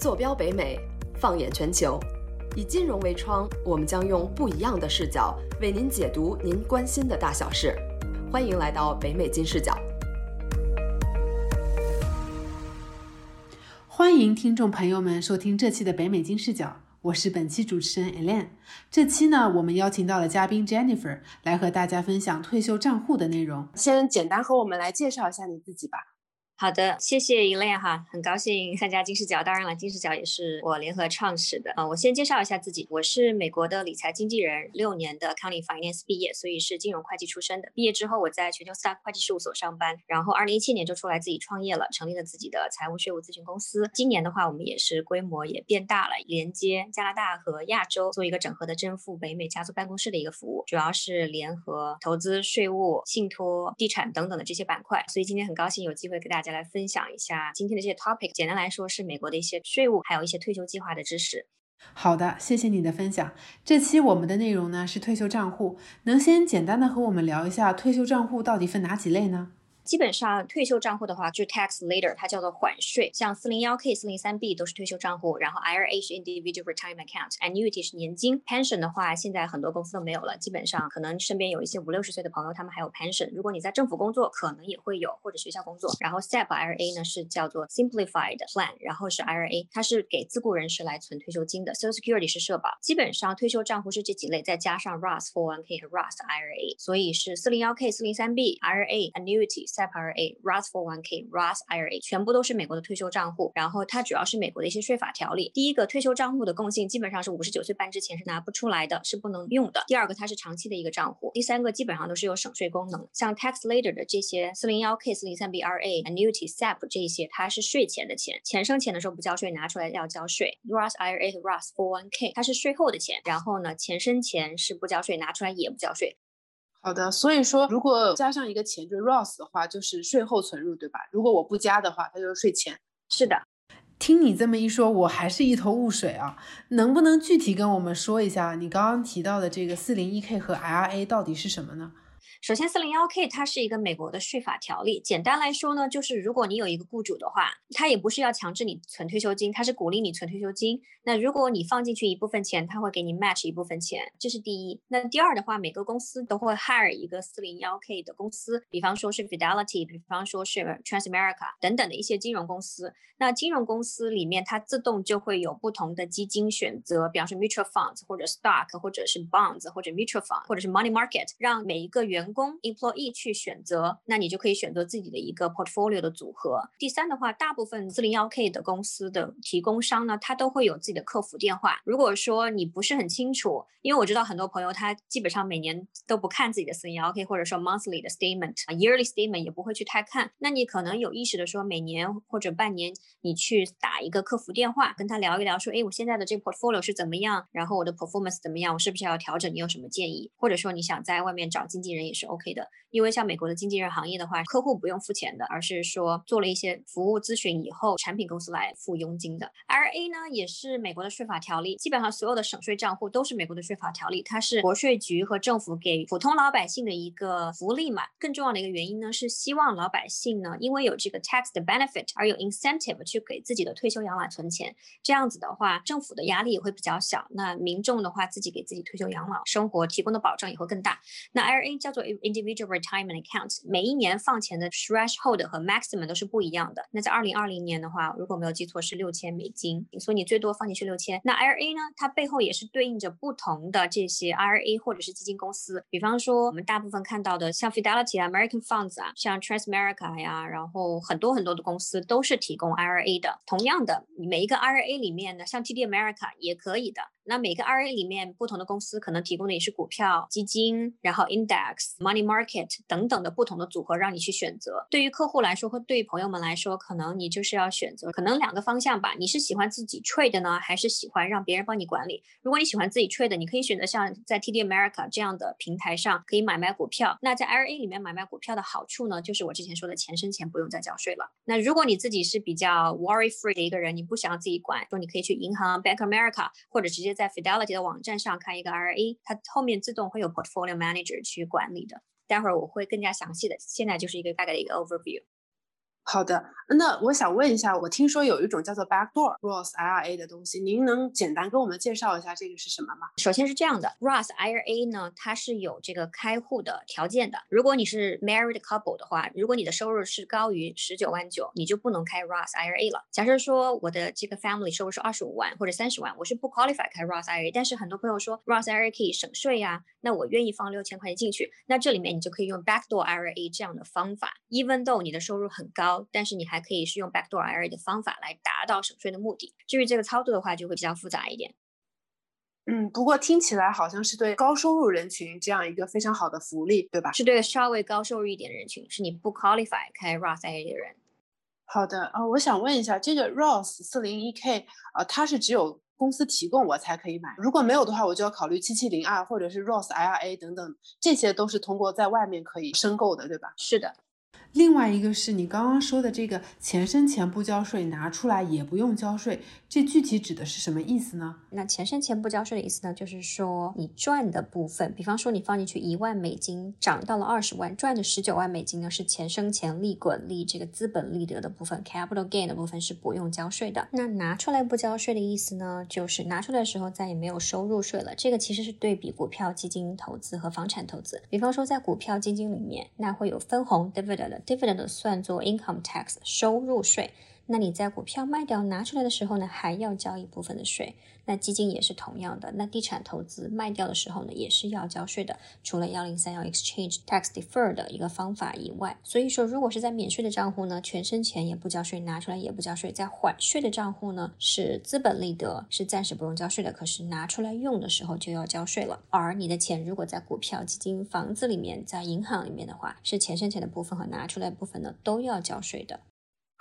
[0.00, 0.80] 坐标北美，
[1.20, 2.00] 放眼全球，
[2.56, 7.76] 以金融为窗，我们将用不一样的视角为您解读您关心的大小事。
[8.32, 9.76] 欢迎来到北美金视角。
[13.86, 18.46] 欢迎听众朋友们收听这期的北美金视角，我是本期主持人 Elaine。
[18.90, 23.68] 这期呢，我们邀请到了嘉宾 Jennifer 来和大家分享退休账户的内容。
[23.74, 25.98] 先简单和我们来介绍一下你自己吧。
[26.60, 29.42] 好的，谢谢 Elaine 哈，很高兴参加金视角。
[29.42, 31.88] 当然了，金视角也是我联合创始的啊。
[31.88, 37.72] 我先介绍一下自己，我是美国的理财经纪人，六年的 County Finance 毕业，所以是金融会计出身的。
[37.74, 43.88] 毕业之后，我在全球四大会计事务所上班，然后二零一七年就出来自己创业了，成立了自己的财务税务咨询公司。
[43.94, 55.02] 今年的话，我们也是规模也变大了，连接加拿大和亚洲，做一个整合的正负北美家族办公室的一个服务，主要是联合投资、税务、信托、地产等等的这些板块。
[55.08, 57.52] 所以今天很高兴有机会给大家来分享一下。
[57.54, 61.46] 今天的这些 topic，简单来说是美国的一些税务，还有一些退休计划的知识。
[61.94, 63.32] 好的，谢谢你的分享。
[63.64, 69.52] 这期我们的内容呢是退休账户，能先简单的和我们聊一下退休账户到底分哪几类呢？
[69.90, 73.10] 基本上退休账户的话，就是 tax later，它叫做缓税。
[73.12, 80.38] 像四零幺 K、四零三 B 都是退休账户，然后 IRA 是 individual retirement account，annuity 是年金，pension 的话，现在很多公司都没有了。
[80.38, 83.28] 基本上可能身边有一些五六十岁的朋友，他们还有 pension。
[83.34, 85.92] 如果你在政府工作，可能也会有，或者学校工作。
[85.98, 91.72] 然后 SEP IRA 呢是叫做 simplified plan，然后是 IRA，它是给自雇人士来存退休金的。
[91.72, 92.78] Social Security 是社保。
[92.80, 100.70] 基本上退休账户是这几类，再加上 Roth 401k 和 Roth IRA，所以是四零幺 K、四零三 B、IRA、annuity、SEP IRA、Roth。
[100.70, 105.50] 401k、Roth IRA 全部都是美国的退休账户，然后它主要是美国的一些税法条例。
[105.52, 109.82] 第一个退休账户的共性基本上是五十九岁半之前是拿不出来的，是不能用的。
[109.88, 111.30] 第二个它是长期的一个账户。
[111.34, 120.58] 第三个基本上都是有省税功能，像 tax later 的这些 401k、403b RA、annuity、SEP 这些，它是税前的钱，钱生钱的时候不交税，拿出来要交税。
[120.68, 126.18] Roth IRA 和 Roth 401k 它是税后的钱，然后呢钱生钱是不交税，拿出来也不交税。
[126.82, 131.00] 好的，所以说如果加上一个钱就是 Roth 的话，就是税后存入，对吧？
[131.12, 132.78] 如果我不加的话，它就是税前。
[133.10, 133.36] 是的，
[133.98, 136.36] 听你这么一说，我还是一头雾水啊。
[136.70, 141.92] 能不能具体跟我们说一下，你刚刚提到的这个 401k 和 IRA 到底是什么呢？
[142.40, 144.98] 首先，401k 它是一个美国的税法条例。
[144.98, 150.80] 简单来说呢，就是如果你有一个雇主的话，他也不是要强制你存退休金，他是鼓励你存退休金。
[151.02, 154.80] 那如果你放进去一部分钱，他会给你 match 一部分钱，这是第一。
[154.88, 162.94] 那第二的话，每个公司都会 hire 一个 401k 的公司，比方说是 Fidelity，比方说是 Transamerica 等等的一些金融公司。
[163.18, 176.00] 那金融公司里面，它自动就会有不同的基金选择，比方说 mutual funds 或者 stock 或者是 bonds 或者 mutual fund 或者是 money market，让每一个员工 employee 去选择，那你就可以选择自己的一个 portfolio
[176.00, 176.60] 的组合。
[176.78, 181.80] 第三的话，大部分四零幺 K 的公司的提供商呢，它都会有自己的客服电话。
[181.84, 190.32] 如果说你不是很清楚，因为我知道很多朋友他基本上每年都不看自己的四零幺 K，或者说 monthly 的 statement，yearly statement 也不会去太看。
[190.38, 192.92] 那你可能有意识的说，每年或者半年
[193.22, 199.52] 你去打一个客服电话，跟他聊一聊，说，哎，我现在的这个 portfolio 是怎么样，然后我的 performance 怎么样，我是不是要调整？
[199.54, 200.30] 你有什么建议？
[200.36, 202.68] 或者说你想在外面找经纪人也是是 OK 的。
[202.90, 209.52] 因为像美国的经纪人行业的话，客户不用付钱的，而是说做了一些服务咨询以后，产品公司来付佣金的。
[209.68, 218.02] IRA 呢，也是美国的税法条例，基本上所有的省税账户都是美国的税法条例，它是国税局和政府给普通老百姓的一个福利嘛。
[218.18, 227.24] 更重要的一个原因呢，是希望老百姓呢，因为有这个 tax 的 benefit 而有 incentive 去给自己的退休养老存钱，这样子的话，政府的压力也会比较小。
[227.30, 231.00] 那民众的话，自己给自己退休养老生活提供的保障也会更大。
[231.30, 236.88] 那 IRA 叫做 individual retirement accounts 每一年放钱的 threshold 和 maximum 都是不一样的。
[236.90, 241.20] 那在二零二零年的话，如果没有记错是六千美金，所以你最多放进去六千。
[241.24, 245.84] 那 IRA 呢，它背后也是对应着不同的这些 IRA 或者是基金公司。
[245.90, 253.40] 比方说我们大部分看到的像 Fidelity、American Funds 啊、像 Transamerica 呀，然后很多很多的公司都是提供 IRA 的。
[253.46, 257.02] 同样的，每一个 IRA 里面呢，像 TD America 也可以的。
[257.24, 264.86] 那每个 RA 里面不同的公司可能提供的也是股票、基金，然后 index、money market 等等的不同的组合让你去选择。
[264.90, 269.14] 对于客户来说和对于朋友们来说，可能你就是要选择可能两个方向吧。
[269.18, 272.22] 你是喜欢自己 trade 呢，还是喜欢让别人帮你管理？
[272.42, 277.18] 如果你喜欢自己 trade，你可以选择像在 TD America 这样的平台上可以买卖股票。
[277.22, 281.30] 那在 RA 里面买卖股票的好处呢，就是我之前说的钱生钱不用再交税了。
[281.44, 292.00] 那如果你自己是比较 worry free 的一个人，你不想要自己管，说你可以去银行 Bank America 或者直接在 Fidelity 的网站上开一个 RA，它后面自动会有 Portfolio Manager 去管理的。
[292.26, 295.22] 待会儿我会更加详细的，现在就是一个大概的一个 overview。
[296.02, 296.44] 好的，
[296.76, 303.08] 那我想问一下，我听说有一种叫做 backdoor Roth IRA 的东西，您能简单跟我们介绍一下这个是什么吗？
[303.18, 307.38] 首先是这样的，Roth IRA 呢，它是有这个开户的条件的。
[307.48, 313.04] 如果你是 married couple 的话，如果你的收入是高于十九万九，你就不能开 Roth IRA 了。
[313.12, 327.42] 假设说我的这个 family 收入是二十五万或者三十万，我是不 qualify 开 Roth IRA，但是很多朋友说 Roth IRA 可以省税呀，那我愿意放六千块钱进去，那这里面你就可以用 backdoor IRA 这样的方法，even though 你的收入很高，但是你还可以是用 backdoor
[327.42, 329.54] IRA 的方法来达到省税的目的。
[329.66, 331.54] 至于这个操作的话，就会比较复杂一点。
[332.66, 337.10] 嗯，不过听起来好像是对高收入人群这样一个非常好的福利，对吧？
[337.10, 340.94] 是对稍微高收入一点的人群，是你不 qualify 开 Roth IRA 的人。
[341.64, 353.52] 好的，呃，我想问一下，这个 Roth 四零一 K，呃，它是只有公司提供我才可以买，如果没有的话，我就要考虑七七零二或者是 Roth IRA 等等，这些都是通过在外面可以申购的，对吧？
[353.56, 353.94] 是的。
[354.52, 361.36] 另外一个是你刚刚说的这个钱生钱不交税，拿出来也不用交税，这具体指的是什么意思呢？
[361.50, 373.86] 那钱生钱不交税的意思呢，就是说你赚的部分，比方说你放进去一万美金，涨到了二十万，赚的十九万美金呢是钱生钱利滚利，这个资本利得的部分 （capital gain） 的部分是不用交税的。
[373.92, 378.14] 那拿出来不交税的意思呢，就是拿出来的时候再也没有收入税了。
[378.16, 381.22] 这个其实是对比股票基金投资和房产投资。
[381.30, 384.39] 比方说在股票基金里面，那会有分红 （dividend）。
[384.46, 387.10] Dividend 算作 income tax 收入税，
[387.52, 390.94] 那你在股票卖掉拿出来的时候呢，还要交一部分的税。
[391.24, 395.36] 那基金也是同样的，那地产投资卖掉的时候呢，也是要交税的。
[395.64, 402.92] 除了幺零三幺 exchange tax defer 的一个方法以外，所以说如果是在免税的账户呢，全生钱也不交税，拿出来也不交税。
[402.92, 409.00] 在缓税的账户呢，是资本利得，是暂时不用交税的，可是拿出来用的时候就要交税了。
[409.10, 415.98] 而你的钱如果在股票、基金、房子里面，在银行里面的话，是钱生钱的部分和拿出来部分呢，都要交税的。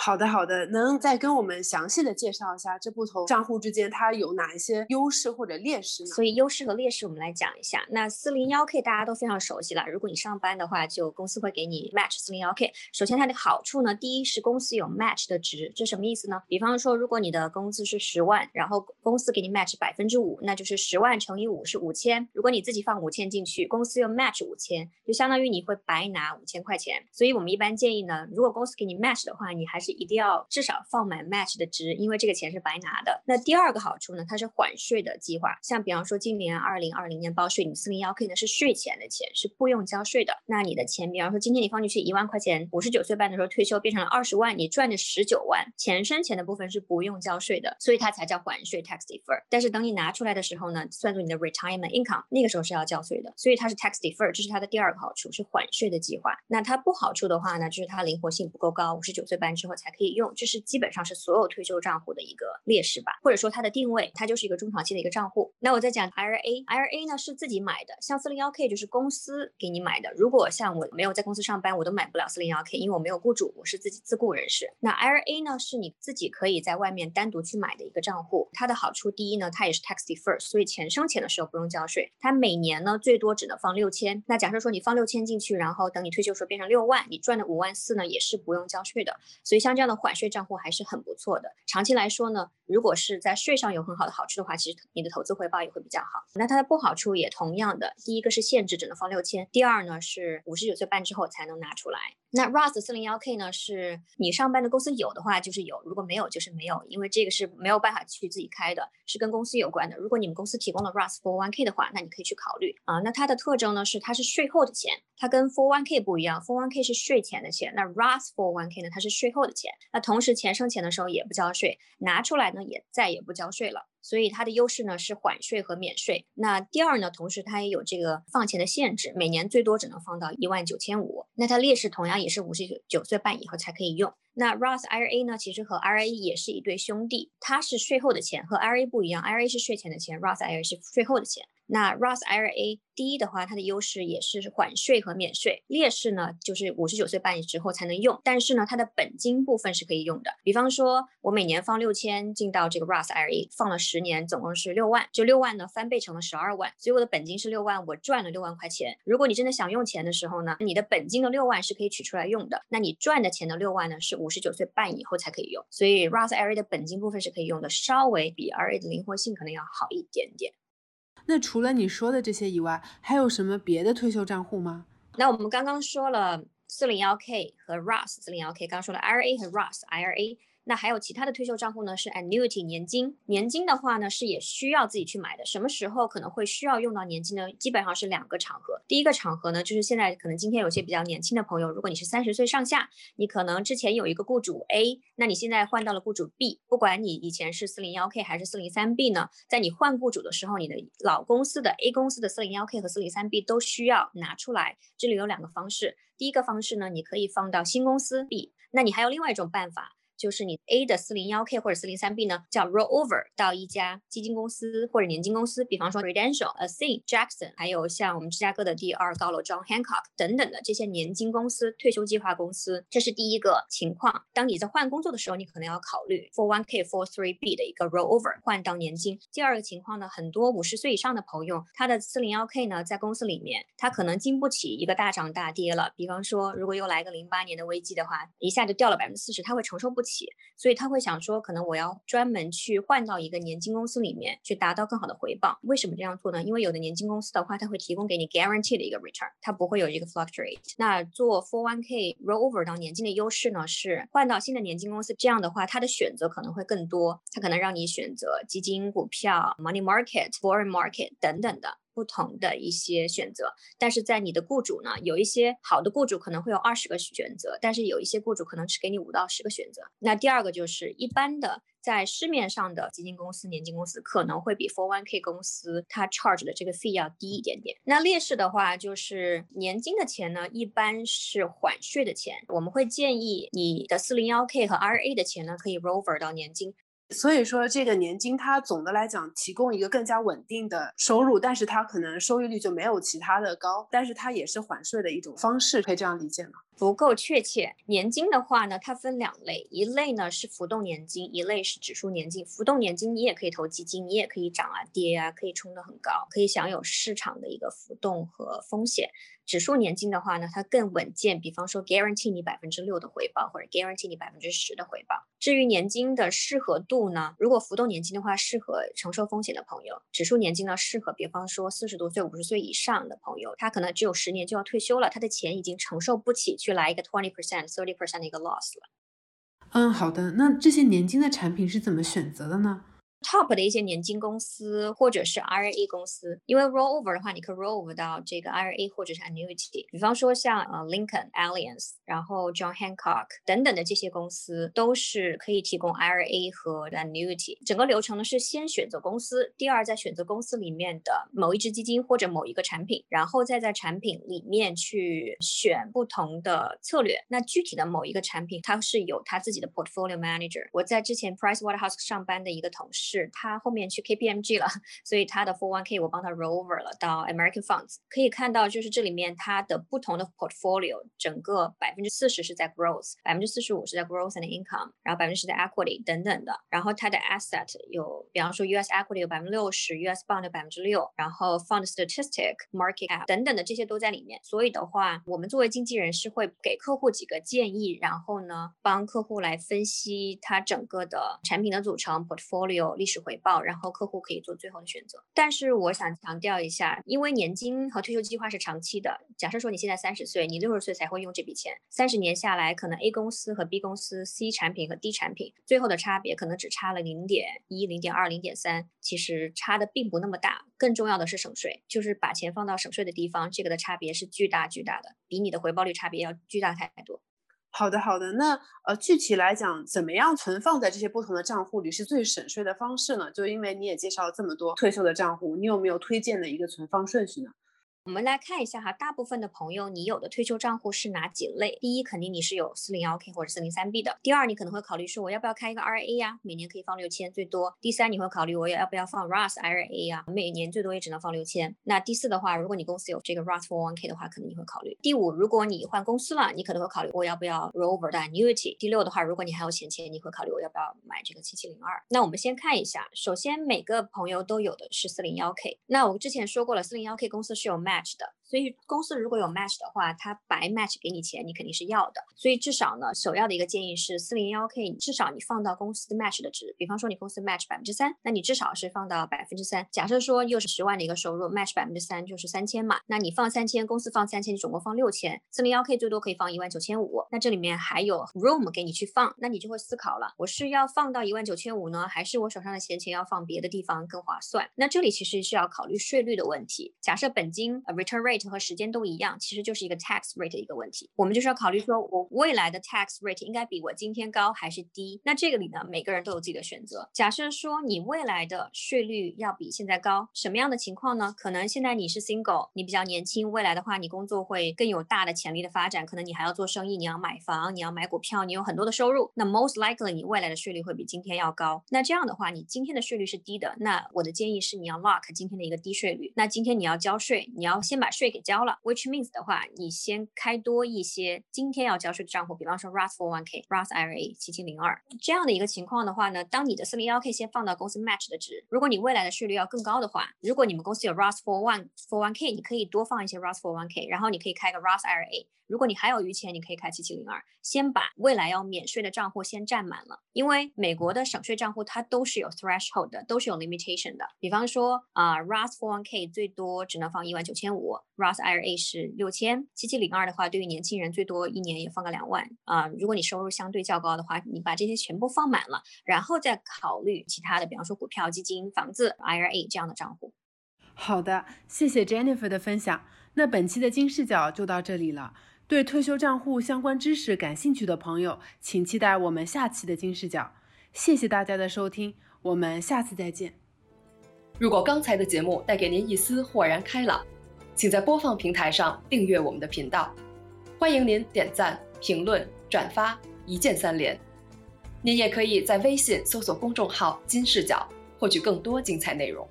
[0.02, 6.16] 好的，好的，能再跟我们详细的介绍一下这不同账户之间它有哪一些优势或者劣势吗？
[6.16, 7.86] 所以优势和劣势我们来讲一下。
[7.92, 12.72] 那四零幺 K 大家都非常熟悉了，如果你上班的话，就公司会给你 match 四零幺 K。
[12.94, 16.42] 首先它的好处呢，第一是公司有 match 的值，这什么意思呢？
[16.48, 22.26] 比方说，如果你的工资是十万，然后公司给你 match 百分之五，那就是十万乘以五是五千。
[22.32, 27.04] 如果你自己放五千进去，公司又 match 五千，就相当于你会白拿五千块钱。
[27.12, 30.80] 所以我们一般建议呢，如果公司给你 match 的话，你还是一定要至少。
[30.90, 33.22] 放满 match 的值，因为这个钱是白拿的。
[33.26, 35.58] 那第二个好处呢，它是缓税的计划。
[35.62, 40.34] 像比方说今年二零二零年报税，你四零幺 K 呢是税前的钱，是不用交税的。
[40.46, 49.44] 那你的钱，比方说今天你放进去一万块钱，五十九岁半的时候退休变成了二十万，你赚的十九万，钱生钱的部分是不用交税的，所以它才叫缓税 tax defer。
[49.50, 56.32] 但是等你拿出来的时候呢，算作你的 retirement income，那个时候是要交税的，所以它是 tax defer，这是它的第二个好处，是缓税的计划。
[56.48, 60.60] 那它不好处的话呢，就是它灵活性不够高，五十九岁半之后才可以用，这是。
[60.70, 65.52] 基本上是所有退休账户的一个劣势吧，或者说它的定位，它就是一个中长期的一个账户。
[65.60, 70.12] 那我再讲 IRA，IRA 呢是自己买的，像 401k 就是公司给你买的。
[70.16, 74.72] 如果像我没有在公司上班，我都买不了 401k，因为我没有雇主，我是自己自雇人士。
[74.80, 78.50] 那 IRA 呢是你自己可以在外面单独去买的一个账户。
[78.54, 82.12] 它的好处，第一呢，它也是 tax defers，所以钱生钱的时候不用交税。
[82.20, 84.24] 它每年呢最多只能放六千。
[84.28, 89.18] 那假设说你放六千进去，然后等你退休时候变成六万，你赚的五万四呢也是不用交税的。
[89.44, 90.60] 所以像像这样的缓税账户。
[90.62, 91.50] 还是很不错的。
[91.68, 96.08] 长期来说呢，如果是在税上有很好的好处的话，其实你的投资回报也会比较好。
[96.36, 102.00] 那它的不好处也同样的，第一个是限制只能放六千，第二呢是五十九岁半之后才能拿出来。
[102.32, 109.98] 那 Roth 四零幺 K 呢，是你上班的公司有的话就是有，如果没有就是没有，因为这个是没有办法去自己开的，是跟公司有关的。
[109.98, 113.00] 如果你们公司提供了 Roth four one K 的话，那你可以去考虑啊。
[113.00, 118.82] 那它的特征呢是它是税后的钱，它跟 f o r one K 不一样，f o r one K 是税前的钱，那 Roth four one K
[118.84, 123.88] 呢它是税后的钱，钱那同时钱生钱的时候也不交税，拿出来呢也再也不交税了。
[124.02, 126.26] 所以它的优势呢是缓税和免税。
[126.34, 131.26] 那第二呢，同时它也有这个放钱的限制，每年最多只能放到一万九千五。
[131.36, 134.14] 那它劣势同样也是五十九九岁半以后才可以用。
[134.34, 141.44] 那 Roth IRA 呢，其实和 IRA 也是一对兄弟，它是税后的钱，和 IRA 不一样，IRA 是税前的钱，Roth IRA 是税后的钱。
[141.72, 150.32] 那 Roth IRA 第一的话，它的优势也是缓税和免税，劣势呢就是五十九岁半之后才能用，但是呢它的本金部分是可以用的。
[150.44, 158.98] 比方说，我每年放六千进到这个 Roth IRA，放了十年，总共是六万，就六万呢翻倍成了十二万，所以我的本金是六万，我赚了六万块钱。
[159.06, 170.52] 如果你真的想用钱的时候呢，你的本金的六万是可以取出来用的，那你赚的钱的六万呢是五十九岁半以后才可以用，所以 Roth IRA 的本金部分是可以用的，稍微比 IRA 的灵活性可能要好一点点。
[171.30, 174.86] 那除了你说的这些以外，还有什么别的退休账户吗？
[175.16, 180.38] 那我们刚刚说了四零幺 K 和 Roth 四零幺 K，刚刚说了 IRA 和 Roth IRA。
[180.66, 181.98] 那还有其他的退休账户呢？
[181.98, 183.18] 是 annuity 年金。
[183.26, 185.44] 年金的话呢，是也需要自己去买的。
[185.46, 187.52] 什么时候可能会需要用到年金呢？
[187.54, 188.80] 基本上是两个场合。
[188.88, 204.78] 第一个场合呢，就是现在可能今天有些比较年轻的朋友，如果你是三十岁上下，你可能之前有一个雇主 A，那你现在换到了雇主 B，不管你以前是四零幺 K 还是四零三 B 呢，在你换雇主的时候，你的老公司的 A 公司的四零幺 K 和四零三 B 都需要拿出来。
[204.98, 209.96] 这里有两个方式，第一个方式呢，你可以放到新公司 B，那你还有另外一种办法。
[210.20, 224.26] 就是你 A 的四零幺 K 或者四零三 B 呢，叫 roll over 到一家基金公司或者年金公司，比方说 Prudential、Athene、Jackson，还有像我们芝加哥的第二高楼 John Hancock 等等的这些年金公司、退休计划公司，这是第一个情况。
[224.34, 229.18] 当你在换工作的时候，你可能要考虑 for one K for three B 的一个 roll over 换到年金。
[229.32, 235.94] 第二个情况呢，很多五十岁以上的朋友，他的四零幺 K 呢，在公司里面，他可能经不起一个大涨大跌了。
[235.96, 240.09] 比方说，如果又来个零八年的危机的话，一下就掉了百分之四十，他会承受不起，
[240.58, 240.90] 所以他。
[240.90, 245.60] 会想说，可能我要专门去换到一个年金公司里面去达到更好的回报。
[245.62, 246.42] 为什么这样做呢？
[246.42, 250.58] 因为有的年金公司的话，它会提供给你 guarantee 的一个 return，它不会有一个 fluctuate。
[250.78, 261.78] 那做 four one k rollover 到年金的优势呢，是换到新的年金公司，这样的话，它的选择可能会更多，它可能让你选择基金、股票、money market、foreign market 等等的。
[262.00, 269.82] 不同的一些选择，但是在你的雇主呢，有一些好的雇主可能会有二十个选择，但是有一些雇主可能只给你五到十个选择。
[270.00, 277.76] 那第二个就是一般的在市面上的基金公司、年金公司可能会比 Four One K 公司它 charge 的这个费要低一点点。
[277.84, 286.74] 那劣势的话就是年金的钱呢，一般是缓税的钱，我们会建议你的四零幺 K 和 RA 的钱呢可以 rover 到年金。
[287.12, 296.52] 所以说，这个年金它总的来讲提供一个更加稳定的收入，但是它可能收益率就没有其他的高，但是它也是缓税的一种方式，可以这样理解吗？
[296.78, 297.76] 不够确切。
[297.88, 302.46] 年金的话呢，它分两类，一类呢是浮动年金，一类是指数年金。
[302.46, 309.10] 浮动年金你也可以投基金，你也可以涨啊跌啊，可以冲得很高，可以享有市场的一个浮动和风险。
[309.50, 315.16] 指数年金的话呢，它更稳健，比方说 guarantee 你百分之六的回报，或者 guarantee 你百分之十的回报。
[315.40, 328.92] 至于年金的适合度呢，如果浮动年金的话，适合承受风险的朋友；指数年金呢，适合比方说四十多岁、五十岁以上的朋友，他可能只有十年就要退休了，他的钱已经承受不起去来一个 twenty percent、thirty percent 的一个 loss 了。
[329.72, 332.86] 嗯，好的，那这些年金的产品是怎么选择的呢
[333.22, 339.86] ？top 的一些年金公司或者是 IRA 公司，因为 rollover 的话，你可以 rollover 到这个 IRA 或者是 annuity。
[339.92, 347.58] 比方说像呃 Lincoln、Alliance，然后 John Hancock 等等的这些公司，都是可以提供 IRA 和 annuity。
[347.66, 357.18] 整个流程呢是先选择公司，第二再选择公司里面的某一只基金或者某一个产品，然后再在产品里面去选不同的策略。
[357.28, 360.68] 那具体的某一个产品，它是有它自己的 portfolio manager。
[360.72, 363.09] 我在之前 Price Waterhouse 上班的一个同事。
[363.10, 364.68] 是他后面去 KPMG 了，
[365.04, 367.96] 所以他的 Four One K 我帮他 roll over 了到 American Funds。
[368.10, 376.54] 可以看到，就是这里面它的不同的 portfolio，整个百分之四十是在 growth，百分之四十五是在 growth and income，然后百分之十在 equity 等等的。
[376.70, 384.40] 然后它的 asset 有，比方说 US equity 有百分之六十，US bond 有百分之六，然后 fund statistic market cap 等等的这些都在里面。
[384.44, 392.96] 所以的话，我们作为经纪人是会给客户几个建议，然后呢帮客户来分析他整个的产品的组成 portfolio。
[393.00, 395.24] 历史回报，然后客户可以做最后的选择。
[395.34, 399.22] 但是我想强调一下，因为年金和退休计划是长期的。
[399.38, 410.66] 假设说你现在三十岁，你六十岁才会用这笔钱，三十年下来，可能 A 公司和 B 公司 C 产品和 D 产品最后的差别可能只差了零点一、零点二、零点三，其实差的并不那么大。
[410.78, 417.22] 更重要的是省税，就是把钱放到省税的地方，这个的差别是巨大巨大的，比你的回报率差别要巨大太多。
[417.72, 418.34] 好的，好的。
[418.34, 423.32] 那呃，具体来讲，怎么样存放在这些不同的账户里是最省税的方式呢？
[423.32, 427.52] 就因为你也介绍了这么多退休的账户，你有没有推荐的一个存放顺序呢？
[428.06, 431.78] 我们来看一下哈，大部分的朋友，你有的退休账户是哪几类？
[431.82, 434.18] 第一，肯定你是有四零幺 K 或者四零三 B 的。
[434.24, 436.40] 第二，你可能会考虑说，我要不要开一个 RA 呀？
[436.42, 437.76] 每年可以放六千最多。
[437.82, 440.24] 第三，你会考虑我要不要放 Roth IRA 呀？
[440.28, 441.76] 每年最多也只能放六千。
[441.84, 444.98] 那第四的话，如果你公司有这个 Roth 401K 的话，可能你会考虑。
[445.02, 448.76] 第五，如果你换公司了，你可能会考虑我要不要 Roll over 的 Annuity。
[448.80, 452.02] 第六的话，如果你还有闲钱，你会考虑我要不要买这个七七零二。
[452.10, 455.80] 那我们先看一下，首先每个朋友都有的是四零幺 K。
[455.86, 458.39] 那我之前说过了，四零幺 K 公司是有 Match 的。
[458.50, 462.22] 所以公司如果有 match 的话，他白 match 给你钱，你肯定是要的。
[462.36, 469.88] 所以至少呢，首要的一个建议是四零幺 k，至少你放到公司 match 的值，比方说你公司 match 百分之三，那你至少是放到百分之三。
[469.92, 484.68] 假设说又是十万的一个收入，match 百分之三就是三千嘛，那你放三千，公司放三千，你总共放六千，四零幺 k 最多可以放一万九千五，那这里面还有 room 给你去放，那你就会思考了，我是要放到一万九千五呢，还是我手上的闲钱要放别的地方更划算？
[484.76, 486.96] 那这里其实是要考虑税率的问题。
[487.00, 491.10] 假设本金 return rate 和时间都一样，其实就是一个 tax rate 的一个问题。
[491.16, 495.20] 我们就是要考虑说，我未来的 tax rate 应该比我今天高还是低？
[495.26, 497.10] 那这个里呢，每个人都有自己的选择。
[497.12, 501.34] 假设说你未来的税率要比现在高，什么样的情况呢？
[501.36, 509.32] 可能现在你是 single，你比较年轻，未来的话你工作会更有大的潜力的发展，可能你还要做生意，你要买房，你要买股票，你有很多的收入。
[509.34, 511.84] 那 most likely 你未来的税率会比今天要高。
[511.90, 516.32] 那这样的话，你今天的税率是低的，那我的建议是你要 lock 今天的一个低税率。
[516.36, 534.80] 那今天你要交税，你要先把税给交了，which means 的话，你先开多一些今天要交税的账户，比方说 Roth 401k、Roth IRA 七七零二这样的一个情况的话呢，当你的四零幺 k 先放到公司 match 的值，如果你未来的税率要更高的话，如果你们公司有 Roth 401 401k，你可以多放一些 Roth 401k，然后你可以开个
[534.80, 535.48] Roth IRA。
[535.68, 540.24] 如果你还有余钱，你可以开七七零二，先把未来要免税的账户先占满了。
[540.34, 544.26] 因为美国的省税账户它都是有 threshold 的，都是有 limitation 的。
[544.40, 552.88] 比方说啊，Roth 401k 最多只能放一万九千五，Roth IRA 是六千，七七零二的话，对于年轻人最多一年也放个两万啊。
[553.00, 560.34] 如果你收入相对较高的话，你把这些全部放满了，然后再考虑其他的，比方说股票、基金、房子、IRA 这样的账户。
[560.94, 563.06] 好的，谢谢 Jennifer 的分享。
[563.36, 565.34] 那本期的金视角就到这里了。
[565.68, 570.52] 对退休账户相关知识感兴趣的朋友，请期待我们下期的金视角。
[570.92, 573.54] 谢谢大家的收听，我们下次再见。
[574.58, 577.24] 如果刚才的节目带给您一丝豁然开朗，
[577.80, 580.14] 请在播放平台上订阅我们的频道。
[580.78, 584.20] 欢迎您点赞、评论、转发，一键三连。
[585.02, 587.88] 您也可以在微信搜索公众号“金视角”，
[588.20, 589.48] 获取更多精彩内容。